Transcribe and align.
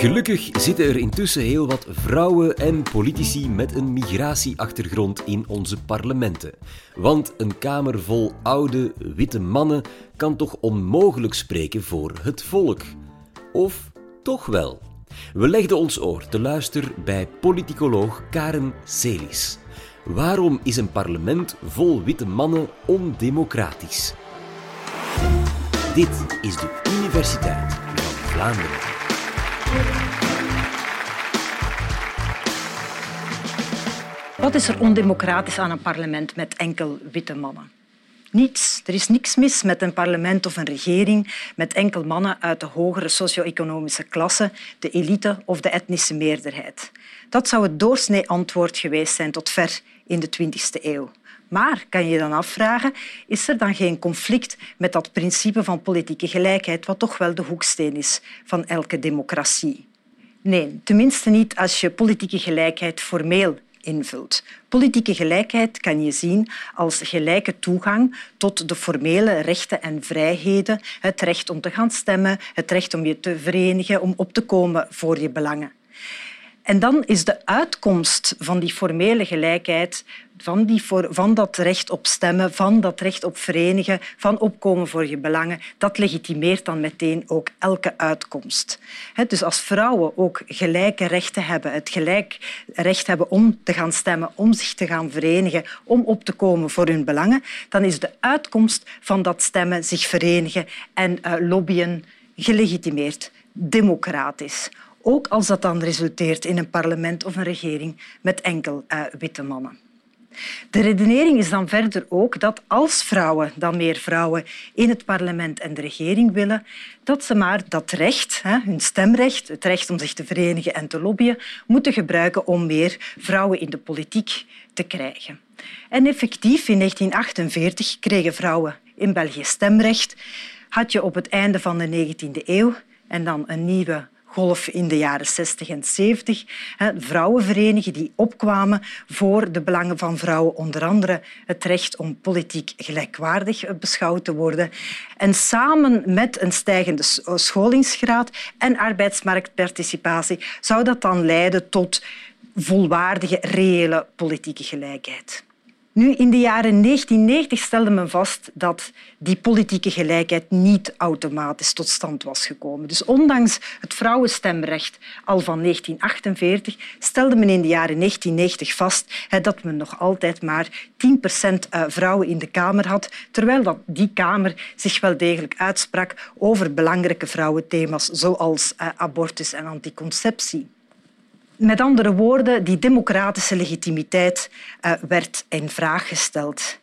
Gelukkig 0.00 0.48
zitten 0.52 0.84
er 0.84 0.96
intussen 0.96 1.42
heel 1.42 1.66
wat 1.66 1.86
vrouwen 1.90 2.56
en 2.56 2.82
politici 2.82 3.48
met 3.48 3.74
een 3.74 3.92
migratieachtergrond 3.92 5.26
in 5.26 5.44
onze 5.48 5.76
parlementen. 5.82 6.52
Want 6.94 7.32
een 7.36 7.58
kamer 7.58 8.02
vol 8.02 8.32
oude, 8.42 8.92
witte 8.98 9.40
mannen 9.40 9.82
kan 10.16 10.36
toch 10.36 10.56
onmogelijk 10.60 11.34
spreken 11.34 11.82
voor 11.82 12.12
het 12.22 12.42
volk? 12.42 12.80
Of 13.52 13.90
toch 14.22 14.46
wel? 14.46 14.80
We 15.32 15.48
legden 15.48 15.76
ons 15.76 16.00
oor 16.00 16.28
te 16.28 16.40
luisteren 16.40 16.92
bij 17.04 17.28
politicoloog 17.40 18.22
Karen 18.30 18.72
Celis. 18.84 19.58
Waarom 20.04 20.60
is 20.62 20.76
een 20.76 20.92
parlement 20.92 21.56
vol 21.64 22.02
witte 22.02 22.26
mannen 22.26 22.68
ondemocratisch? 22.84 24.14
Dit 25.94 26.26
is 26.42 26.56
de 26.56 26.80
Universiteit 26.90 27.72
van 27.72 28.30
Vlaanderen. 28.30 28.99
Wat 34.38 34.54
is 34.54 34.68
er 34.68 34.80
ondemocratisch 34.80 35.58
aan 35.58 35.70
een 35.70 35.82
parlement 35.82 36.36
met 36.36 36.56
enkel 36.56 36.98
witte 37.12 37.34
mannen? 37.34 37.70
Niets. 38.30 38.82
Er 38.86 38.94
is 38.94 39.08
niks 39.08 39.36
mis 39.36 39.62
met 39.62 39.82
een 39.82 39.92
parlement 39.92 40.46
of 40.46 40.56
een 40.56 40.64
regering 40.64 41.34
met 41.56 41.72
enkel 41.72 42.04
mannen 42.04 42.36
uit 42.40 42.60
de 42.60 42.66
hogere 42.66 43.08
socio-economische 43.08 44.02
klasse, 44.02 44.50
de 44.78 44.90
elite 44.90 45.42
of 45.44 45.60
de 45.60 45.68
etnische 45.68 46.14
meerderheid. 46.14 46.92
Dat 47.28 47.48
zou 47.48 47.62
het 47.62 47.80
doorsnee 47.80 48.28
antwoord 48.28 48.78
geweest 48.78 49.14
zijn 49.14 49.30
tot 49.30 49.50
ver 49.50 49.80
in 50.06 50.20
de 50.20 50.28
20e 50.42 50.82
eeuw. 50.82 51.10
Maar 51.50 51.84
kan 51.88 52.08
je 52.08 52.18
dan 52.18 52.32
afvragen, 52.32 52.92
is 53.26 53.48
er 53.48 53.58
dan 53.58 53.74
geen 53.74 53.98
conflict 53.98 54.56
met 54.76 54.92
dat 54.92 55.12
principe 55.12 55.64
van 55.64 55.82
politieke 55.82 56.28
gelijkheid, 56.28 56.86
wat 56.86 56.98
toch 56.98 57.18
wel 57.18 57.34
de 57.34 57.42
hoeksteen 57.42 57.96
is 57.96 58.20
van 58.44 58.64
elke 58.64 58.98
democratie? 58.98 59.86
Nee, 60.42 60.80
tenminste 60.84 61.30
niet 61.30 61.56
als 61.56 61.80
je 61.80 61.90
politieke 61.90 62.38
gelijkheid 62.38 63.00
formeel 63.00 63.58
invult. 63.80 64.42
Politieke 64.68 65.14
gelijkheid 65.14 65.80
kan 65.80 66.04
je 66.04 66.10
zien 66.10 66.48
als 66.74 67.00
gelijke 67.02 67.58
toegang 67.58 68.16
tot 68.36 68.68
de 68.68 68.74
formele 68.74 69.40
rechten 69.40 69.82
en 69.82 70.02
vrijheden, 70.02 70.80
het 71.00 71.20
recht 71.20 71.50
om 71.50 71.60
te 71.60 71.70
gaan 71.70 71.90
stemmen, 71.90 72.38
het 72.54 72.70
recht 72.70 72.94
om 72.94 73.06
je 73.06 73.20
te 73.20 73.38
verenigen, 73.38 74.00
om 74.00 74.12
op 74.16 74.32
te 74.32 74.42
komen 74.42 74.86
voor 74.90 75.20
je 75.20 75.30
belangen. 75.30 75.72
En 76.70 76.78
dan 76.78 77.02
is 77.06 77.24
de 77.24 77.46
uitkomst 77.46 78.34
van 78.38 78.60
die 78.60 78.72
formele 78.72 79.24
gelijkheid, 79.24 80.04
van, 80.36 80.64
die 80.64 80.82
voor, 80.82 81.06
van 81.10 81.34
dat 81.34 81.56
recht 81.56 81.90
op 81.90 82.06
stemmen, 82.06 82.54
van 82.54 82.80
dat 82.80 83.00
recht 83.00 83.24
op 83.24 83.36
verenigen, 83.36 83.98
van 84.16 84.38
opkomen 84.38 84.88
voor 84.88 85.06
je 85.06 85.16
belangen, 85.16 85.60
dat 85.78 85.98
legitimeert 85.98 86.64
dan 86.64 86.80
meteen 86.80 87.22
ook 87.26 87.48
elke 87.58 87.94
uitkomst. 87.96 88.78
dus 89.28 89.42
als 89.42 89.60
vrouwen 89.60 90.18
ook 90.18 90.42
gelijke 90.46 91.06
rechten 91.06 91.44
hebben, 91.44 91.72
het 91.72 91.88
gelijk 91.88 92.64
recht 92.74 93.06
hebben 93.06 93.30
om 93.30 93.58
te 93.62 93.72
gaan 93.72 93.92
stemmen, 93.92 94.30
om 94.34 94.52
zich 94.52 94.74
te 94.74 94.86
gaan 94.86 95.10
verenigen, 95.10 95.64
om 95.84 96.02
op 96.04 96.24
te 96.24 96.32
komen 96.32 96.70
voor 96.70 96.86
hun 96.86 97.04
belangen, 97.04 97.42
dan 97.68 97.84
is 97.84 97.98
de 97.98 98.10
uitkomst 98.20 98.90
van 99.00 99.22
dat 99.22 99.42
stemmen, 99.42 99.84
zich 99.84 100.06
verenigen 100.06 100.66
en 100.94 101.18
uh, 101.26 101.34
lobbyen 101.38 102.04
gelegitimeerd, 102.36 103.30
democratisch 103.52 104.68
ook 105.02 105.26
als 105.26 105.46
dat 105.46 105.62
dan 105.62 105.78
resulteert 105.78 106.44
in 106.44 106.58
een 106.58 106.70
parlement 106.70 107.24
of 107.24 107.36
een 107.36 107.42
regering 107.42 107.96
met 108.20 108.40
enkel 108.40 108.84
uh, 108.88 109.02
witte 109.18 109.42
mannen. 109.42 109.78
De 110.70 110.80
redenering 110.80 111.38
is 111.38 111.50
dan 111.50 111.68
verder 111.68 112.06
ook 112.08 112.40
dat 112.40 112.62
als 112.66 113.02
vrouwen 113.02 113.52
dan 113.54 113.76
meer 113.76 113.96
vrouwen 113.96 114.44
in 114.74 114.88
het 114.88 115.04
parlement 115.04 115.60
en 115.60 115.74
de 115.74 115.80
regering 115.80 116.32
willen, 116.32 116.66
dat 117.04 117.24
ze 117.24 117.34
maar 117.34 117.62
dat 117.68 117.90
recht, 117.90 118.42
hun 118.42 118.80
stemrecht, 118.80 119.48
het 119.48 119.64
recht 119.64 119.90
om 119.90 119.98
zich 119.98 120.12
te 120.12 120.24
verenigen 120.24 120.74
en 120.74 120.88
te 120.88 121.00
lobbyen, 121.00 121.38
moeten 121.66 121.92
gebruiken 121.92 122.46
om 122.46 122.66
meer 122.66 123.14
vrouwen 123.18 123.60
in 123.60 123.70
de 123.70 123.78
politiek 123.78 124.44
te 124.72 124.82
krijgen. 124.82 125.40
En 125.88 126.06
effectief, 126.06 126.68
in 126.68 126.78
1948 126.78 127.98
kregen 127.98 128.34
vrouwen 128.34 128.76
in 128.94 129.12
België 129.12 129.44
stemrecht. 129.44 130.16
Had 130.68 130.92
je 130.92 131.02
op 131.02 131.14
het 131.14 131.28
einde 131.28 131.60
van 131.60 131.78
de 131.78 132.14
19e 132.14 132.44
eeuw 132.44 132.74
en 133.08 133.24
dan 133.24 133.44
een 133.46 133.64
nieuwe 133.64 134.06
golf 134.30 134.68
in 134.68 134.88
de 134.88 134.98
jaren 134.98 135.26
60 135.26 135.68
en 135.68 135.84
70. 135.84 136.44
Vrouwenverenigingen 136.98 138.00
die 138.00 138.12
opkwamen 138.16 138.82
voor 139.06 139.52
de 139.52 139.60
belangen 139.60 139.98
van 139.98 140.18
vrouwen, 140.18 140.56
onder 140.56 140.84
andere 140.84 141.20
het 141.46 141.64
recht 141.64 141.96
om 141.96 142.20
politiek 142.20 142.72
gelijkwaardig 142.76 143.78
beschouwd 143.78 144.24
te 144.24 144.34
worden. 144.34 144.70
En 145.16 145.34
samen 145.34 146.02
met 146.06 146.40
een 146.40 146.52
stijgende 146.52 147.02
scholingsgraad 147.34 148.30
en 148.58 148.78
arbeidsmarktparticipatie 148.78 150.38
zou 150.60 150.84
dat 150.84 151.00
dan 151.00 151.24
leiden 151.24 151.68
tot 151.68 152.02
volwaardige, 152.56 153.38
reële 153.40 154.06
politieke 154.16 154.64
gelijkheid. 154.64 155.44
Nu, 156.00 156.12
in 156.12 156.30
de 156.30 156.38
jaren 156.38 156.82
1990 156.82 157.58
stelde 157.58 157.90
men 157.90 158.10
vast 158.10 158.50
dat 158.54 158.92
die 159.18 159.36
politieke 159.36 159.90
gelijkheid 159.90 160.50
niet 160.50 160.94
automatisch 160.96 161.72
tot 161.72 161.88
stand 161.88 162.22
was 162.22 162.46
gekomen. 162.46 162.88
Dus 162.88 163.04
ondanks 163.04 163.60
het 163.80 163.94
vrouwenstemrecht 163.94 164.98
al 165.24 165.40
van 165.40 165.62
1948 165.62 166.76
stelde 166.98 167.36
men 167.36 167.48
in 167.48 167.62
de 167.62 167.68
jaren 167.68 167.98
1990 167.98 168.74
vast 168.74 169.28
dat 169.42 169.62
men 169.62 169.76
nog 169.76 170.00
altijd 170.00 170.42
maar 170.42 170.88
10% 170.92 171.68
eh, 171.70 171.84
vrouwen 171.86 172.28
in 172.28 172.38
de 172.38 172.46
Kamer 172.46 172.88
had, 172.88 173.10
terwijl 173.30 173.82
die 173.86 174.10
Kamer 174.14 174.72
zich 174.76 175.00
wel 175.00 175.16
degelijk 175.16 175.54
uitsprak 175.56 176.30
over 176.38 176.74
belangrijke 176.74 177.26
vrouwenthema's 177.26 178.06
zoals 178.06 178.74
eh, 178.76 178.88
abortus 178.96 179.52
en 179.52 179.66
anticonceptie. 179.66 180.68
Met 181.60 181.80
andere 181.80 182.14
woorden, 182.14 182.64
die 182.64 182.78
democratische 182.78 183.56
legitimiteit 183.56 184.50
uh, 184.86 184.92
werd 185.08 185.44
in 185.48 185.68
vraag 185.68 186.08
gesteld. 186.08 186.78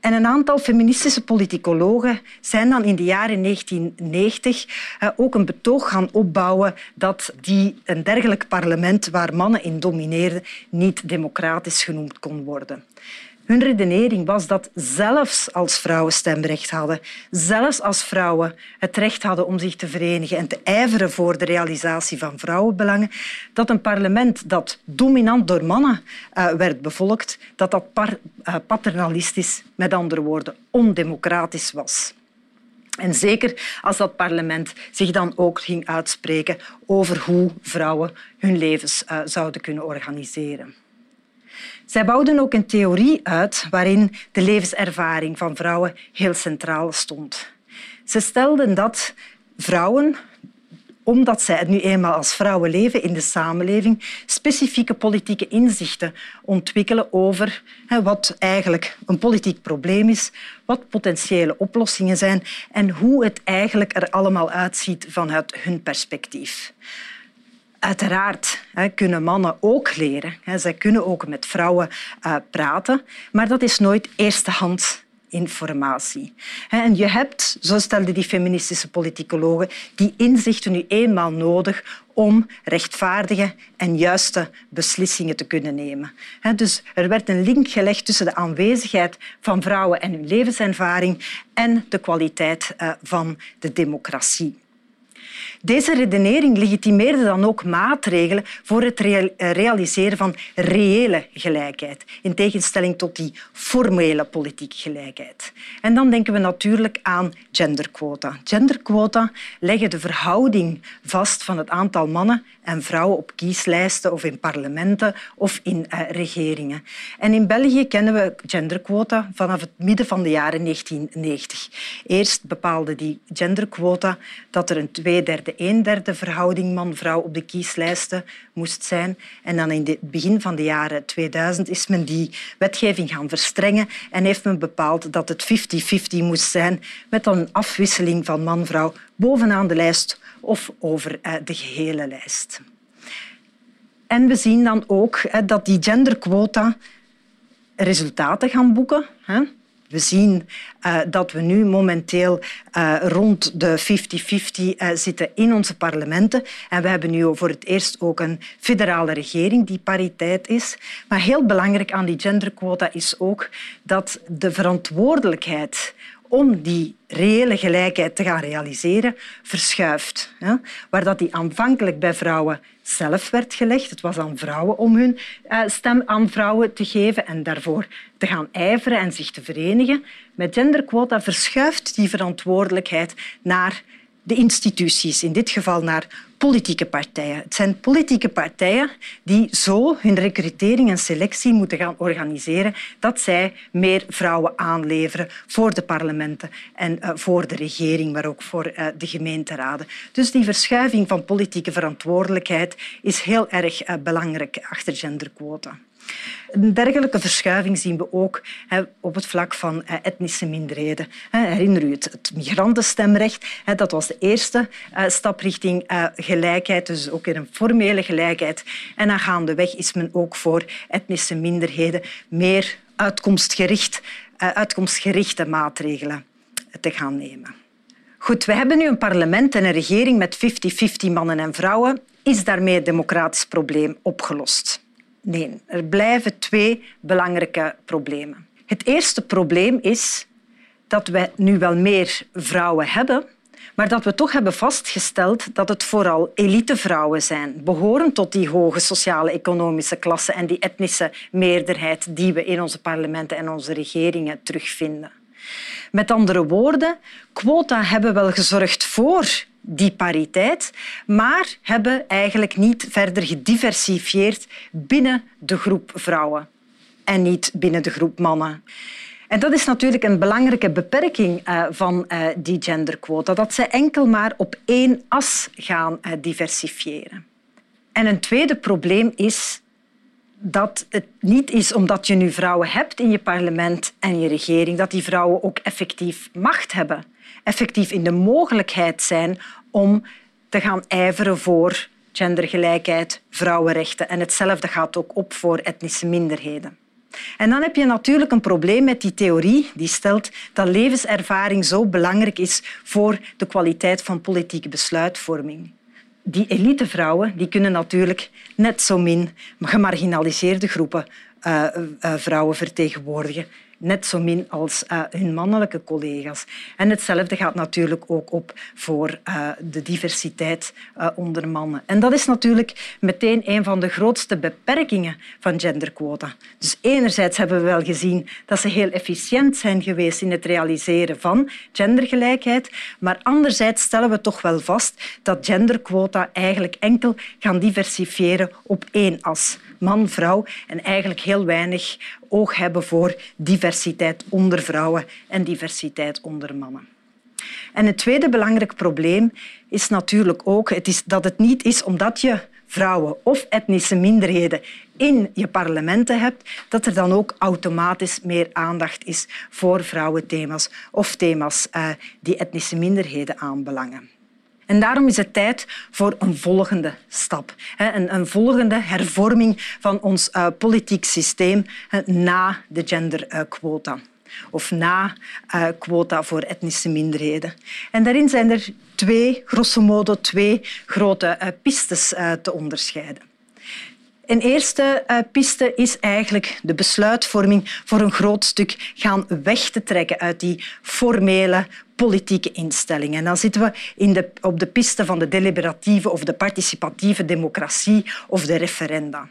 En 0.00 0.12
een 0.12 0.26
aantal 0.26 0.58
feministische 0.58 1.24
politicologen 1.24 2.20
zijn 2.40 2.70
dan 2.70 2.84
in 2.84 2.96
de 2.96 3.04
jaren 3.04 3.42
1990 3.42 4.66
uh, 5.00 5.08
ook 5.16 5.34
een 5.34 5.44
betoog 5.44 5.88
gaan 5.88 6.08
opbouwen 6.12 6.74
dat 6.94 7.34
die, 7.40 7.80
een 7.84 8.02
dergelijk 8.02 8.48
parlement 8.48 9.08
waar 9.08 9.34
mannen 9.34 9.64
in 9.64 9.80
domineerden 9.80 10.42
niet 10.68 11.08
democratisch 11.08 11.84
genoemd 11.84 12.18
kon 12.18 12.44
worden. 12.44 12.84
Hun 13.52 13.62
redenering 13.62 14.26
was 14.26 14.46
dat 14.46 14.70
zelfs 14.74 15.52
als 15.52 15.78
vrouwen 15.78 16.12
stemrecht 16.12 16.70
hadden, 16.70 17.00
zelfs 17.30 17.80
als 17.80 18.04
vrouwen 18.04 18.54
het 18.78 18.96
recht 18.96 19.22
hadden 19.22 19.46
om 19.46 19.58
zich 19.58 19.76
te 19.76 19.88
verenigen 19.88 20.36
en 20.36 20.46
te 20.46 20.60
ijveren 20.64 21.10
voor 21.10 21.38
de 21.38 21.44
realisatie 21.44 22.18
van 22.18 22.38
vrouwenbelangen, 22.38 23.10
dat 23.52 23.70
een 23.70 23.80
parlement 23.80 24.48
dat 24.48 24.78
dominant 24.84 25.48
door 25.48 25.64
mannen 25.64 26.00
uh, 26.34 26.52
werd 26.52 26.80
bevolkt, 26.80 27.38
dat 27.56 27.70
dat 27.70 27.84
uh, 27.94 28.54
paternalistisch, 28.66 29.62
met 29.74 29.94
andere 29.94 30.20
woorden, 30.20 30.54
ondemocratisch 30.70 31.72
was. 31.72 32.14
En 32.98 33.14
zeker 33.14 33.78
als 33.80 33.96
dat 33.96 34.16
parlement 34.16 34.72
zich 34.90 35.10
dan 35.10 35.32
ook 35.36 35.60
ging 35.60 35.86
uitspreken 35.86 36.58
over 36.86 37.18
hoe 37.18 37.50
vrouwen 37.62 38.10
hun 38.38 38.58
levens 38.58 39.04
uh, 39.10 39.20
zouden 39.24 39.60
kunnen 39.60 39.84
organiseren. 39.86 40.74
Zij 41.86 42.04
bouwden 42.04 42.38
ook 42.38 42.52
een 42.52 42.66
theorie 42.66 43.20
uit 43.22 43.66
waarin 43.70 44.12
de 44.32 44.42
levenservaring 44.42 45.38
van 45.38 45.56
vrouwen 45.56 45.94
heel 46.12 46.34
centraal 46.34 46.92
stond. 46.92 47.50
Ze 48.04 48.20
stelden 48.20 48.74
dat 48.74 49.14
vrouwen, 49.56 50.16
omdat 51.02 51.42
zij 51.42 51.64
nu 51.64 51.80
eenmaal 51.80 52.12
als 52.12 52.34
vrouwen 52.34 52.70
leven 52.70 53.02
in 53.02 53.12
de 53.12 53.20
samenleving, 53.20 54.22
specifieke 54.26 54.94
politieke 54.94 55.48
inzichten 55.48 56.14
ontwikkelen 56.42 57.12
over 57.12 57.62
wat 58.02 58.36
eigenlijk 58.38 58.98
een 59.06 59.18
politiek 59.18 59.62
probleem 59.62 60.08
is, 60.08 60.30
wat 60.64 60.88
potentiële 60.88 61.58
oplossingen 61.58 62.16
zijn 62.16 62.42
en 62.70 62.90
hoe 62.90 63.24
het 63.24 63.40
eigenlijk 63.44 63.96
er 63.96 64.10
allemaal 64.10 64.50
uitziet 64.50 65.06
vanuit 65.08 65.54
hun 65.54 65.82
perspectief. 65.82 66.72
Uiteraard 67.82 68.64
hè, 68.72 68.88
kunnen 68.88 69.22
mannen 69.22 69.56
ook 69.60 69.96
leren. 69.96 70.34
Hè. 70.42 70.58
Zij 70.58 70.74
kunnen 70.74 71.06
ook 71.06 71.26
met 71.26 71.46
vrouwen 71.46 71.88
uh, 72.26 72.36
praten, 72.50 73.02
maar 73.32 73.48
dat 73.48 73.62
is 73.62 73.78
nooit 73.78 74.08
eerstehands 74.16 75.02
informatie. 75.28 76.34
En 76.68 76.96
je 76.96 77.06
hebt, 77.06 77.56
zo 77.60 77.78
stelden 77.78 78.14
die 78.14 78.24
feministische 78.24 78.90
politicologen, 78.90 79.68
die 79.94 80.14
inzichten 80.16 80.72
nu 80.72 80.84
eenmaal 80.88 81.30
nodig 81.30 82.02
om 82.12 82.46
rechtvaardige 82.64 83.54
en 83.76 83.96
juiste 83.96 84.50
beslissingen 84.68 85.36
te 85.36 85.46
kunnen 85.46 85.74
nemen. 85.74 86.12
Dus 86.56 86.82
er 86.94 87.08
werd 87.08 87.28
een 87.28 87.42
link 87.42 87.68
gelegd 87.68 88.04
tussen 88.04 88.26
de 88.26 88.34
aanwezigheid 88.34 89.18
van 89.40 89.62
vrouwen 89.62 90.00
en 90.00 90.12
hun 90.12 90.26
levenservaring 90.26 91.24
en 91.54 91.84
de 91.88 91.98
kwaliteit 91.98 92.74
eh, 92.76 92.92
van 93.02 93.38
de 93.58 93.72
democratie. 93.72 94.60
Deze 95.64 95.94
redenering 95.94 96.58
legitimeerde 96.58 97.24
dan 97.24 97.44
ook 97.44 97.64
maatregelen 97.64 98.44
voor 98.62 98.82
het 98.82 99.00
eh, 99.00 99.50
realiseren 99.52 100.18
van 100.18 100.34
reële 100.54 101.26
gelijkheid, 101.34 102.04
in 102.22 102.34
tegenstelling 102.34 102.98
tot 102.98 103.16
die 103.16 103.34
formele 103.52 104.24
politieke 104.24 104.76
gelijkheid. 104.76 105.52
En 105.80 105.94
dan 105.94 106.10
denken 106.10 106.32
we 106.32 106.38
natuurlijk 106.38 106.98
aan 107.02 107.32
genderquota. 107.52 108.36
Genderquota 108.44 109.30
leggen 109.60 109.90
de 109.90 110.00
verhouding 110.00 110.82
vast 111.04 111.44
van 111.44 111.58
het 111.58 111.70
aantal 111.70 112.06
mannen 112.06 112.44
en 112.62 112.82
vrouwen 112.82 113.16
op 113.16 113.32
kieslijsten 113.36 114.12
of 114.12 114.24
in 114.24 114.38
parlementen 114.38 115.14
of 115.36 115.60
in 115.62 115.86
uh, 115.94 116.00
regeringen. 116.10 116.84
En 117.18 117.32
in 117.32 117.46
België 117.46 117.86
kennen 117.86 118.14
we 118.14 118.34
genderquota 118.46 119.30
vanaf 119.34 119.60
het 119.60 119.70
midden 119.76 120.06
van 120.06 120.22
de 120.22 120.30
jaren 120.30 120.62
1990. 120.62 121.68
Eerst 122.06 122.44
bepaalde 122.44 122.94
die 122.94 123.20
genderquota 123.32 124.18
dat 124.50 124.70
er 124.70 124.76
een 124.76 124.90
tweederde, 124.90 125.51
een 125.56 125.82
derde 125.82 126.14
verhouding 126.14 126.74
man-vrouw 126.74 127.20
op 127.20 127.34
de 127.34 127.40
kieslijsten 127.40 128.24
moest 128.52 128.84
zijn. 128.84 129.18
En 129.42 129.56
dan 129.56 129.70
in 129.70 129.84
het 129.84 130.00
begin 130.00 130.40
van 130.40 130.54
de 130.54 130.62
jaren 130.62 131.04
2000 131.04 131.68
is 131.68 131.86
men 131.86 132.04
die 132.04 132.30
wetgeving 132.58 133.10
gaan 133.10 133.28
verstrengen 133.28 133.88
en 134.10 134.24
heeft 134.24 134.44
men 134.44 134.58
bepaald 134.58 135.12
dat 135.12 135.28
het 135.28 135.44
50-50 136.14 136.18
moest 136.18 136.50
zijn 136.50 136.82
met 137.10 137.26
een 137.26 137.48
afwisseling 137.52 138.24
van 138.24 138.44
man-vrouw 138.44 138.92
bovenaan 139.16 139.66
de 139.66 139.74
lijst 139.74 140.20
of 140.40 140.72
over 140.78 141.18
eh, 141.22 141.34
de 141.44 141.54
gehele 141.54 142.08
lijst. 142.08 142.60
En 144.06 144.26
we 144.26 144.36
zien 144.36 144.64
dan 144.64 144.84
ook 144.86 145.20
dat 145.46 145.66
die 145.66 145.78
genderquota 145.80 146.76
resultaten 147.76 148.48
gaan 148.48 148.72
boeken. 148.72 149.06
We 149.92 149.98
zien 149.98 150.48
uh, 150.86 151.00
dat 151.08 151.32
we 151.32 151.40
nu 151.40 151.64
momenteel 151.64 152.40
uh, 152.76 152.96
rond 153.00 153.60
de 153.60 153.80
50-50 153.80 153.84
uh, 154.76 154.90
zitten 154.94 155.28
in 155.34 155.54
onze 155.54 155.76
parlementen. 155.76 156.42
En 156.68 156.82
we 156.82 156.88
hebben 156.88 157.10
nu 157.10 157.36
voor 157.36 157.48
het 157.48 157.64
eerst 157.66 158.00
ook 158.00 158.20
een 158.20 158.40
federale 158.60 159.12
regering 159.12 159.66
die 159.66 159.78
pariteit 159.78 160.48
is. 160.48 160.78
Maar 161.08 161.20
heel 161.20 161.46
belangrijk 161.46 161.92
aan 161.92 162.04
die 162.04 162.20
genderquota 162.20 162.92
is 162.92 163.14
ook 163.18 163.48
dat 163.82 164.20
de 164.26 164.52
verantwoordelijkheid 164.52 165.94
om 166.32 166.62
die 166.62 166.96
reële 167.06 167.56
gelijkheid 167.56 168.16
te 168.16 168.22
gaan 168.22 168.40
realiseren, 168.40 169.16
verschuift. 169.42 170.34
Waar 170.90 171.04
dat 171.04 171.18
die 171.18 171.34
aanvankelijk 171.34 171.98
bij 171.98 172.14
vrouwen 172.14 172.60
zelf 172.82 173.30
werd 173.30 173.54
gelegd. 173.54 173.90
Het 173.90 174.00
was 174.00 174.18
aan 174.18 174.38
vrouwen 174.38 174.78
om 174.78 174.96
hun 174.96 175.18
eh, 175.42 175.60
stem 175.66 176.02
aan 176.06 176.30
vrouwen 176.30 176.72
te 176.72 176.84
geven 176.84 177.26
en 177.26 177.42
daarvoor 177.42 177.86
te 178.18 178.26
gaan 178.26 178.48
ijveren 178.52 178.98
en 178.98 179.12
zich 179.12 179.30
te 179.30 179.42
verenigen. 179.42 180.04
Met 180.34 180.54
genderquota 180.54 181.20
verschuift 181.20 181.94
die 181.94 182.08
verantwoordelijkheid 182.08 183.14
naar 183.42 183.82
de 184.22 184.34
instituties, 184.34 185.22
in 185.22 185.32
dit 185.32 185.50
geval 185.50 185.82
naar 185.82 186.26
politieke 186.48 186.86
partijen. 186.86 187.36
Het 187.36 187.54
zijn 187.54 187.80
politieke 187.80 188.28
partijen 188.28 188.90
die 189.22 189.48
zo 189.56 189.96
hun 190.00 190.14
recrutering 190.14 190.90
en 190.90 190.98
selectie 190.98 191.52
moeten 191.52 191.78
gaan 191.78 191.94
organiseren 191.98 192.74
dat 192.98 193.20
zij 193.20 193.52
meer 193.72 194.04
vrouwen 194.08 194.52
aanleveren 194.56 195.28
voor 195.46 195.74
de 195.74 195.82
parlementen 195.82 196.50
en 196.74 196.98
uh, 197.00 197.10
voor 197.14 197.46
de 197.46 197.54
regering, 197.54 198.12
maar 198.12 198.26
ook 198.26 198.42
voor 198.42 198.72
uh, 198.76 198.86
de 198.98 199.06
gemeenteraden. 199.06 199.86
Dus 200.12 200.30
die 200.30 200.44
verschuiving 200.44 201.08
van 201.08 201.24
politieke 201.24 201.72
verantwoordelijkheid 201.72 202.76
is 203.02 203.20
heel 203.20 203.48
erg 203.48 203.88
uh, 203.88 203.94
belangrijk 204.02 204.66
achter 204.70 204.96
genderquota. 204.96 205.78
Een 206.52 206.74
dergelijke 206.74 207.20
verschuiving 207.20 207.78
zien 207.78 207.96
we 207.96 208.12
ook 208.12 208.42
op 209.00 209.14
het 209.14 209.26
vlak 209.26 209.54
van 209.54 209.84
eh, 209.84 209.96
etnische 210.02 210.46
minderheden. 210.46 211.06
Herinner 211.30 211.82
u 211.82 211.90
het, 211.90 212.04
het 212.04 212.30
migrantenstemrecht? 212.34 213.46
Dat 213.76 213.90
was 213.90 214.06
de 214.06 214.16
eerste 214.18 214.68
eh, 214.92 215.08
stap 215.08 215.40
richting 215.40 215.82
eh, 215.82 216.04
gelijkheid, 216.16 216.86
dus 216.86 217.10
ook 217.10 217.26
in 217.26 217.36
een 217.36 217.48
formele 217.50 218.02
gelijkheid. 218.02 218.64
En 218.96 219.08
dan 219.08 219.18
gaandeweg 219.18 219.76
is 219.76 219.92
men 219.92 220.08
ook 220.12 220.36
voor 220.36 220.64
etnische 220.88 221.34
minderheden 221.34 222.02
meer 222.28 222.76
uitkomstgericht, 222.96 224.02
uitkomstgerichte 224.36 225.46
maatregelen 225.46 226.24
te 226.80 226.90
gaan 226.90 227.16
nemen. 227.16 227.54
Goed, 228.18 228.44
we 228.44 228.52
hebben 228.52 228.78
nu 228.78 228.86
een 228.86 228.98
parlement 228.98 229.54
en 229.54 229.64
een 229.64 229.72
regering 229.72 230.18
met 230.18 230.36
50-50 231.08 231.12
mannen 231.12 231.38
en 231.38 231.54
vrouwen. 231.54 232.00
Is 232.22 232.44
daarmee 232.44 232.74
het 232.74 232.84
democratisch 232.84 233.46
probleem 233.46 233.96
opgelost? 234.02 234.81
Nee, 235.22 235.60
er 235.66 235.84
blijven 235.84 236.38
twee 236.38 236.84
belangrijke 237.00 237.74
problemen. 237.84 238.46
Het 238.66 238.86
eerste 238.86 239.22
probleem 239.22 239.78
is 239.80 240.26
dat 240.86 241.08
we 241.08 241.30
nu 241.36 241.58
wel 241.58 241.76
meer 241.76 242.22
vrouwen 242.32 242.86
hebben, 242.86 243.24
maar 243.74 243.88
dat 243.88 244.04
we 244.04 244.14
toch 244.14 244.32
hebben 244.32 244.52
vastgesteld 244.52 245.54
dat 245.54 245.68
het 245.68 245.82
vooral 245.82 246.30
elitevrouwen 246.34 247.22
zijn, 247.22 247.64
behorend 247.64 248.14
tot 248.14 248.32
die 248.32 248.48
hoge 248.48 248.80
sociale 248.80 249.30
economische 249.30 249.96
klasse 249.96 250.32
en 250.32 250.46
die 250.46 250.58
etnische 250.58 251.12
meerderheid 251.30 252.16
die 252.16 252.32
we 252.32 252.44
in 252.44 252.62
onze 252.62 252.80
parlementen 252.80 253.36
en 253.36 253.48
onze 253.48 253.72
regeringen 253.72 254.42
terugvinden. 254.42 255.21
Met 255.92 256.10
andere 256.10 256.46
woorden, 256.46 256.96
quota 257.32 257.82
hebben 257.82 258.14
wel 258.14 258.30
gezorgd 258.30 258.84
voor 258.84 259.44
die 259.60 259.90
pariteit, 259.90 260.72
maar 261.06 261.56
hebben 261.62 262.08
eigenlijk 262.08 262.56
niet 262.56 262.86
verder 262.90 263.22
gediversifieerd 263.22 264.46
binnen 264.70 265.22
de 265.38 265.56
groep 265.56 265.92
vrouwen 265.94 266.48
en 267.04 267.22
niet 267.22 267.50
binnen 267.54 267.82
de 267.82 267.90
groep 267.90 268.18
mannen. 268.18 268.62
En 269.28 269.40
dat 269.40 269.52
is 269.52 269.64
natuurlijk 269.64 270.02
een 270.04 270.18
belangrijke 270.18 270.70
beperking 270.70 271.48
uh, 271.48 271.64
van 271.70 272.04
uh, 272.08 272.26
die 272.36 272.62
genderquota, 272.62 273.34
dat 273.34 273.54
ze 273.54 273.62
enkel 273.66 274.06
maar 274.06 274.34
op 274.36 274.56
één 274.64 275.02
as 275.08 275.48
gaan 275.54 275.98
uh, 276.02 276.12
diversifiëren. 276.20 277.26
En 277.92 278.06
een 278.06 278.20
tweede 278.20 278.56
probleem 278.56 279.12
is 279.14 279.60
dat 280.42 280.86
het 280.88 281.06
niet 281.20 281.50
is 281.50 281.72
omdat 281.72 282.06
je 282.06 282.14
nu 282.14 282.30
vrouwen 282.30 282.68
hebt 282.68 283.00
in 283.00 283.10
je 283.10 283.18
parlement 283.18 283.92
en 283.98 284.20
je 284.20 284.28
regering, 284.28 284.78
dat 284.78 284.90
die 284.90 285.02
vrouwen 285.02 285.42
ook 285.42 285.58
effectief 285.58 286.30
macht 286.32 286.72
hebben 286.72 287.04
effectief 287.42 287.90
in 287.90 288.04
de 288.04 288.10
mogelijkheid 288.10 289.02
zijn 289.02 289.38
om 289.70 290.02
te 290.48 290.60
gaan 290.60 290.84
ijveren 290.88 291.38
voor 291.38 291.88
gendergelijkheid, 292.12 293.22
vrouwenrechten. 293.30 294.08
En 294.08 294.20
hetzelfde 294.20 294.68
gaat 294.68 294.96
ook 294.96 295.16
op 295.16 295.32
voor 295.32 295.58
etnische 295.58 296.06
minderheden. 296.06 296.76
En 297.36 297.50
dan 297.50 297.62
heb 297.62 297.76
je 297.76 297.84
natuurlijk 297.84 298.32
een 298.32 298.40
probleem 298.40 298.84
met 298.84 299.00
die 299.00 299.14
theorie 299.14 299.70
die 299.74 299.88
stelt 299.88 300.30
dat 300.52 300.68
levenservaring 300.68 301.64
zo 301.64 301.86
belangrijk 301.86 302.38
is 302.38 302.62
voor 302.84 303.18
de 303.36 303.46
kwaliteit 303.46 304.02
van 304.02 304.20
politieke 304.20 304.68
besluitvorming. 304.68 305.72
Die 306.22 306.46
elitevrouwen 306.46 307.36
die 307.36 307.48
kunnen 307.48 307.72
natuurlijk 307.72 308.30
net 308.56 308.80
zo 308.80 308.98
min 308.98 309.30
gemarginaliseerde 309.60 310.68
groepen 310.68 311.06
uh, 311.46 311.64
uh, 311.74 312.14
vrouwen 312.14 312.56
vertegenwoordigen 312.56 313.46
net 313.82 314.06
zo 314.06 314.18
min 314.18 314.46
als 314.48 314.84
uh, 314.92 315.02
hun 315.10 315.34
mannelijke 315.34 315.84
collega's. 315.84 316.44
En 316.76 316.90
hetzelfde 316.90 317.36
gaat 317.36 317.54
natuurlijk 317.54 318.04
ook 318.06 318.32
op 318.32 318.52
voor 318.74 319.18
uh, 319.28 319.48
de 319.60 319.82
diversiteit 319.82 320.74
uh, 320.98 321.08
onder 321.14 321.48
mannen. 321.48 321.82
En 321.86 322.00
dat 322.00 322.12
is 322.12 322.26
natuurlijk 322.26 322.96
meteen 323.00 323.42
een 323.44 323.64
van 323.64 323.80
de 323.80 323.88
grootste 323.88 324.36
beperkingen 324.36 325.16
van 325.40 325.60
genderquota. 325.60 326.34
Dus 326.58 326.78
enerzijds 326.80 327.36
hebben 327.36 327.56
we 327.58 327.64
wel 327.64 327.82
gezien 327.82 328.28
dat 328.46 328.60
ze 328.60 328.68
heel 328.68 328.90
efficiënt 328.90 329.56
zijn 329.56 329.82
geweest 329.82 330.22
in 330.22 330.30
het 330.30 330.44
realiseren 330.44 331.20
van 331.20 331.50
gendergelijkheid, 331.72 332.70
maar 332.98 333.20
anderzijds 333.22 333.82
stellen 333.82 334.10
we 334.10 334.20
toch 334.20 334.42
wel 334.42 334.60
vast 334.60 335.20
dat 335.22 335.46
genderquota 335.46 336.30
eigenlijk 336.32 336.76
enkel 336.78 337.14
gaan 337.38 337.58
diversifiëren 337.58 338.50
op 338.62 338.84
één 338.90 339.18
as 339.20 339.58
man-vrouw 339.78 340.44
en 340.66 340.82
eigenlijk 340.82 341.20
heel 341.20 341.44
weinig 341.44 341.96
oog 342.32 342.56
hebben 342.56 342.82
voor 342.82 343.14
diversiteit 343.36 344.24
onder 344.28 344.62
vrouwen 344.62 345.04
en 345.28 345.44
diversiteit 345.44 346.20
onder 346.20 346.54
mannen. 346.54 346.88
En 347.72 347.86
het 347.86 347.98
tweede 347.98 348.28
belangrijk 348.28 348.74
probleem 348.74 349.32
is 349.68 349.88
natuurlijk 349.88 350.40
ook 350.44 350.70
het 350.70 350.88
is 350.88 351.02
dat 351.04 351.24
het 351.24 351.38
niet 351.38 351.64
is 351.64 351.82
omdat 351.82 352.20
je 352.20 352.40
vrouwen 352.66 353.16
of 353.22 353.46
etnische 353.48 353.96
minderheden 353.96 354.60
in 354.96 355.30
je 355.34 355.48
parlementen 355.48 356.20
hebt, 356.20 356.50
dat 356.68 356.86
er 356.86 356.94
dan 356.94 357.12
ook 357.12 357.34
automatisch 357.38 358.20
meer 358.22 358.48
aandacht 358.52 359.04
is 359.04 359.28
voor 359.50 359.84
vrouwenthema's 359.84 360.70
of 360.90 361.16
thema's 361.16 361.68
uh, 361.76 361.88
die 362.20 362.36
etnische 362.36 362.76
minderheden 362.76 363.38
aanbelangen. 363.38 364.11
En 364.72 364.80
daarom 364.80 365.08
is 365.08 365.16
het 365.16 365.32
tijd 365.32 365.66
voor 365.90 366.14
een 366.18 366.36
volgende 366.36 366.92
stap. 367.08 367.54
Een, 367.76 368.26
volgende 368.26 368.80
hervorming 368.80 369.76
van 369.80 370.00
ons 370.00 370.28
uh, 370.32 370.46
politiek 370.58 371.04
systeem 371.04 371.64
na 372.04 372.62
de 372.68 372.82
genderquota. 372.84 373.98
Of 374.50 374.70
na 374.70 375.16
uh, 375.54 375.68
quota 375.78 376.22
voor 376.22 376.40
etnische 376.40 376.88
minderheden. 376.88 377.54
En 377.90 378.04
daarin 378.04 378.28
zijn 378.28 378.50
er 378.50 378.68
twee, 378.94 379.42
grosso 379.46 379.80
modo, 379.80 380.20
twee 380.20 380.60
grote 380.86 381.38
uh, 381.42 381.48
pistes 381.62 382.08
te 382.42 382.52
onderscheiden. 382.52 383.31
Een 384.26 384.40
eerste 384.40 385.04
uh, 385.06 385.18
piste 385.32 385.74
is 385.74 385.98
eigenlijk 386.00 386.60
de 386.62 386.74
besluitvorming 386.74 387.80
voor 387.84 388.00
een 388.00 388.12
groot 388.12 388.44
stuk 388.44 388.92
gaan 388.94 389.26
weg 389.42 389.70
te 389.70 389.82
trekken 389.82 390.18
uit 390.18 390.40
die 390.40 390.64
formele 390.82 391.66
politieke 391.96 392.52
instellingen. 392.52 393.18
En 393.18 393.24
dan 393.24 393.36
zitten 393.36 393.60
we 393.60 393.72
in 393.96 394.12
de, 394.12 394.30
op 394.40 394.60
de 394.60 394.66
piste 394.66 395.04
van 395.04 395.18
de 395.18 395.28
deliberatieve 395.28 396.10
of 396.10 396.24
de 396.24 396.32
participatieve 396.32 397.24
democratie 397.24 398.04
of 398.28 398.46
de 398.46 398.56
referenda. 398.56 399.28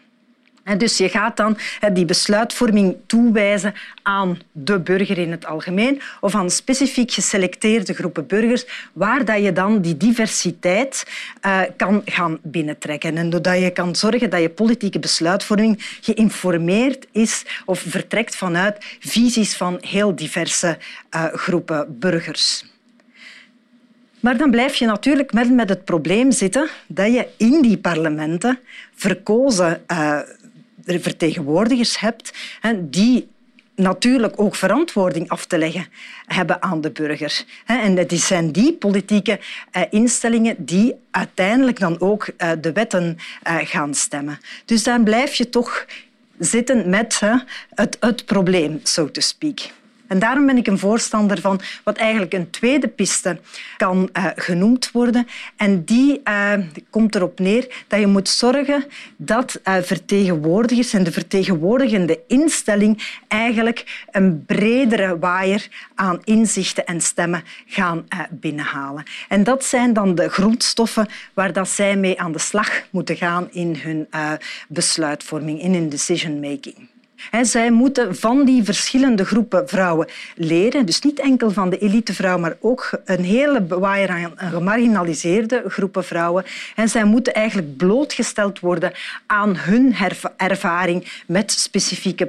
Dus 0.78 0.98
je 0.98 1.10
gaat 1.10 1.38
dan 1.38 1.58
die 1.94 2.06
besluitvorming 2.06 2.96
toewijzen 3.06 3.74
aan 4.02 4.40
de 4.52 4.80
burger 4.80 5.18
in 5.18 5.32
het 5.32 5.46
algemeen 5.46 6.02
of 6.20 6.36
aan 6.36 6.50
specifiek 6.50 7.12
geselecteerde 7.12 7.94
groepen 7.94 8.28
burgers, 8.28 8.66
waar 8.94 9.26
dat 9.26 9.44
je 9.44 9.54
dan 9.54 9.82
die 9.82 9.98
diversiteit 9.98 11.06
uh, 11.46 11.62
kan 11.78 12.02
gaan 12.06 12.40
binnentrekken. 12.42 13.18
En 13.18 13.30
doordat 13.30 13.60
je 13.60 13.72
kan 13.72 13.96
zorgen 13.96 14.30
dat 14.30 14.42
je 14.42 14.50
politieke 14.50 15.00
besluitvorming 15.00 15.98
geïnformeerd 16.02 17.08
is 17.12 17.46
of 17.66 17.80
vertrekt 17.88 18.36
vanuit 18.36 18.78
visies 19.00 19.58
van 19.58 19.78
heel 19.82 20.16
diverse 20.16 20.78
uh, 21.16 21.26
groepen 21.34 22.00
burgers. 22.00 22.66
Maar 24.20 24.38
dan 24.38 24.52
blijf 24.52 24.76
je 24.76 24.86
natuurlijk 24.86 25.34
met, 25.34 25.52
met 25.52 25.70
het 25.70 25.86
probleem 25.86 26.32
zitten 26.32 26.70
dat 26.88 27.14
je 27.14 27.28
in 27.38 27.62
die 27.62 27.78
parlementen 27.78 28.60
verkozen 28.96 29.82
uh, 29.88 30.20
vertegenwoordigers 30.86 32.00
hebt 32.00 32.34
die 32.80 33.30
natuurlijk 33.82 34.34
ook 34.36 34.56
verantwoording 34.56 35.30
af 35.30 35.46
te 35.46 35.58
leggen 35.58 35.88
hebben 36.26 36.62
aan 36.62 36.82
de 36.82 36.92
burger. 36.92 37.44
En 37.66 37.98
het 37.98 38.12
zijn 38.14 38.52
die 38.52 38.74
politieke 38.74 39.40
eh, 39.72 39.82
instellingen 39.90 40.66
die 40.66 40.96
uiteindelijk 41.12 41.80
dan 41.80 42.00
ook 42.00 42.28
eh, 42.38 42.52
de 42.62 42.72
wetten 42.72 43.18
eh, 43.44 43.58
gaan 43.62 43.94
stemmen. 43.94 44.40
Dus 44.66 44.84
dan 44.84 45.04
blijf 45.04 45.34
je 45.34 45.50
toch 45.50 45.86
zitten 46.40 46.90
met 46.90 47.22
het, 47.70 47.98
het 48.00 48.26
probleem, 48.26 48.80
so 48.84 49.12
to 49.12 49.22
speak. 49.22 49.60
En 50.12 50.20
daarom 50.20 50.46
ben 50.46 50.58
ik 50.58 50.68
een 50.68 50.80
voorstander 50.80 51.42
van 51.42 51.62
wat 51.84 51.98
eigenlijk 51.98 52.34
een 52.34 52.50
tweede 52.50 52.88
piste 52.88 53.40
kan 53.78 54.10
uh, 54.14 54.26
genoemd 54.36 54.92
worden. 54.92 55.28
En 55.56 55.84
die 55.84 56.22
uh, 56.24 56.54
komt 56.90 57.16
erop 57.16 57.40
neer 57.40 57.84
dat 57.88 58.00
je 58.00 58.08
moet 58.08 58.30
zorgen 58.30 58.86
dat 59.18 59.60
uh, 59.64 59.76
vertegenwoordigers 59.82 60.94
en 60.94 61.04
de 61.04 61.12
vertegenwoordigende 61.12 62.20
instelling 62.28 63.20
eigenlijk 63.28 64.06
een 64.12 64.46
bredere 64.46 65.20
waaier 65.20 65.68
aan 65.96 66.22
inzichten 66.24 66.86
en 66.86 67.02
stemmen 67.02 67.44
gaan 67.66 68.08
binnenhalen. 68.30 69.04
En 69.28 69.44
dat 69.44 69.66
zijn 69.66 69.94
dan 69.94 70.16
de 70.16 70.30
grondstoffen 70.30 71.08
waar 71.34 71.54
dat 71.54 71.70
zij 71.70 71.96
mee 71.96 72.20
aan 72.22 72.32
de 72.32 72.40
slag 72.40 72.82
moeten 72.90 73.16
gaan 73.16 73.48
in 73.52 73.76
hun 73.76 74.08
besluitvorming, 74.68 75.62
in 75.62 75.74
hun 75.74 75.90
decision 75.90 76.40
making. 76.40 76.90
Zij 77.42 77.72
moeten 77.72 78.16
van 78.16 78.46
die 78.46 78.64
verschillende 78.64 79.26
groepen 79.26 79.68
vrouwen 79.68 80.08
leren. 80.36 80.86
Dus 80.86 81.02
niet 81.02 81.20
enkel 81.20 81.52
van 81.52 81.70
de 81.70 81.78
elitevrouw, 81.78 82.38
maar 82.38 82.58
ook 82.60 82.90
een 83.06 83.24
hele 83.24 83.66
waaier 83.68 84.10
aan 84.10 84.52
gemarginaliseerde 84.52 85.64
groepen 85.68 86.04
vrouwen. 86.04 86.46
En 86.76 86.90
zij 86.90 87.04
moeten 87.04 87.34
eigenlijk 87.34 87.78
blootgesteld 87.78 88.60
worden 88.60 88.92
aan 89.26 89.56
hun 89.58 89.96
ervaring 90.38 91.22
met 91.28 91.52
specifieke 91.52 92.26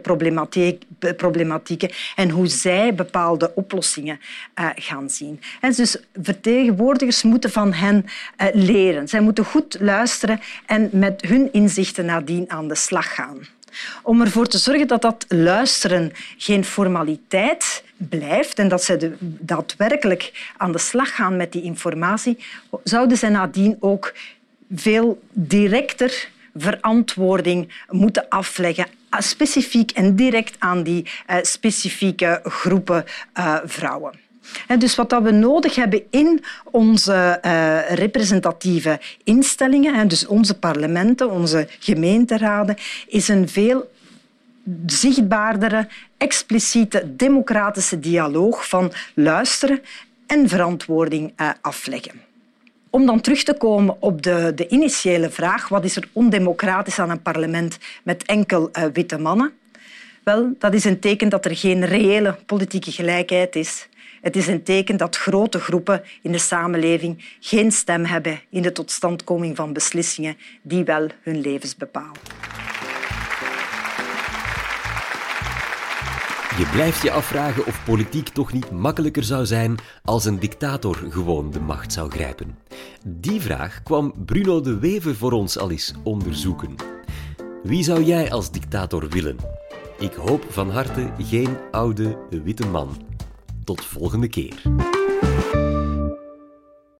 problematieken 1.16 1.90
en 2.16 2.30
hoe 2.30 2.46
zij 2.46 2.94
bepaalde 2.94 3.52
oplossingen 3.54 4.20
uh, 4.60 4.68
gaan 4.74 5.10
zien. 5.10 5.40
En 5.60 5.72
dus 5.72 5.96
vertegenwoordigers 6.22 7.22
moeten 7.22 7.50
van 7.50 7.72
hen 7.72 8.04
uh, 8.04 8.46
leren. 8.52 9.08
Zij 9.08 9.20
moeten 9.20 9.44
goed 9.44 9.76
luisteren 9.80 10.40
en 10.66 10.88
met 10.92 11.22
hun 11.22 11.48
inzichten 11.52 12.04
nadien 12.04 12.50
aan 12.50 12.68
de 12.68 12.74
slag 12.74 13.14
gaan. 13.14 13.38
Om 14.02 14.20
ervoor 14.20 14.46
te 14.46 14.58
zorgen 14.58 14.86
dat 14.88 15.02
dat 15.02 15.24
luisteren 15.28 16.12
geen 16.36 16.64
formaliteit 16.64 17.84
blijft 17.96 18.58
en 18.58 18.68
dat 18.68 18.84
ze 18.84 19.16
daadwerkelijk 19.20 20.52
aan 20.56 20.72
de 20.72 20.78
slag 20.78 21.14
gaan 21.14 21.36
met 21.36 21.52
die 21.52 21.62
informatie, 21.62 22.38
zouden 22.84 23.16
ze 23.16 23.28
nadien 23.28 23.76
ook 23.80 24.14
veel 24.74 25.22
directer 25.32 26.28
verantwoording 26.54 27.72
moeten 27.88 28.28
afleggen 28.28 28.86
specifiek 29.18 29.90
en 29.90 30.16
direct 30.16 30.56
aan 30.58 30.82
die 30.82 31.06
uh, 31.30 31.36
specifieke 31.42 32.40
groepen 32.44 33.04
uh, 33.38 33.58
vrouwen. 33.64 34.12
Dus 34.78 34.94
wat 34.94 35.22
we 35.22 35.30
nodig 35.30 35.74
hebben 35.74 36.02
in 36.10 36.44
onze 36.70 37.38
uh, 37.44 37.90
representatieve 37.90 39.00
instellingen, 39.24 40.08
dus 40.08 40.26
onze 40.26 40.58
parlementen, 40.58 41.30
onze 41.30 41.68
gemeenteraden, 41.78 42.76
is 43.06 43.28
een 43.28 43.48
veel 43.48 43.90
zichtbaardere, 44.86 45.88
expliciete 46.16 47.16
democratische 47.16 48.00
dialoog 48.00 48.68
van 48.68 48.92
luisteren 49.14 49.82
en 50.26 50.48
verantwoording 50.48 51.32
uh, 51.40 51.50
afleggen. 51.60 52.20
Om 52.90 53.06
dan 53.06 53.20
terug 53.20 53.42
te 53.42 53.54
komen 53.54 53.96
op 54.00 54.22
de, 54.22 54.52
de, 54.54 54.68
initiële 54.68 55.30
vraag, 55.30 55.68
wat 55.68 55.84
is 55.84 55.96
er 55.96 56.08
ondemocratisch 56.12 56.98
aan 56.98 57.10
een 57.10 57.22
parlement 57.22 57.78
met 58.02 58.24
enkel 58.24 58.70
uh, 58.72 58.84
witte 58.92 59.18
mannen? 59.18 59.52
Wel, 60.22 60.54
dat 60.58 60.74
is 60.74 60.84
een 60.84 60.98
teken 60.98 61.28
dat 61.28 61.44
er 61.44 61.56
geen 61.56 61.84
reële 61.84 62.36
politieke 62.46 62.92
gelijkheid 62.92 63.56
is 63.56 63.88
het 64.22 64.36
is 64.36 64.46
een 64.46 64.62
teken 64.62 64.96
dat 64.96 65.16
grote 65.16 65.60
groepen 65.60 66.02
in 66.22 66.32
de 66.32 66.38
samenleving 66.38 67.36
geen 67.40 67.72
stem 67.72 68.04
hebben 68.04 68.40
in 68.50 68.62
de 68.62 68.72
totstandkoming 68.72 69.56
van 69.56 69.72
beslissingen 69.72 70.36
die 70.62 70.84
wel 70.84 71.08
hun 71.22 71.40
levens 71.40 71.76
bepalen. 71.76 72.20
Je 76.58 76.68
blijft 76.72 77.02
je 77.02 77.10
afvragen 77.10 77.66
of 77.66 77.84
politiek 77.84 78.28
toch 78.28 78.52
niet 78.52 78.70
makkelijker 78.70 79.24
zou 79.24 79.46
zijn 79.46 79.76
als 80.04 80.24
een 80.24 80.38
dictator 80.38 80.96
gewoon 81.08 81.50
de 81.50 81.60
macht 81.60 81.92
zou 81.92 82.10
grijpen. 82.10 82.58
Die 83.04 83.40
vraag 83.40 83.82
kwam 83.82 84.14
Bruno 84.24 84.60
de 84.60 84.78
Wever 84.78 85.16
voor 85.16 85.32
ons 85.32 85.58
al 85.58 85.70
eens 85.70 85.94
onderzoeken. 86.02 86.74
Wie 87.62 87.84
zou 87.84 88.02
jij 88.02 88.30
als 88.30 88.50
dictator 88.50 89.08
willen? 89.08 89.36
Ik 89.98 90.12
hoop 90.12 90.44
van 90.48 90.70
harte 90.70 91.12
geen 91.18 91.56
oude 91.70 92.18
witte 92.44 92.66
man. 92.66 93.11
Tot 93.64 93.84
volgende 93.84 94.28
keer. 94.28 94.62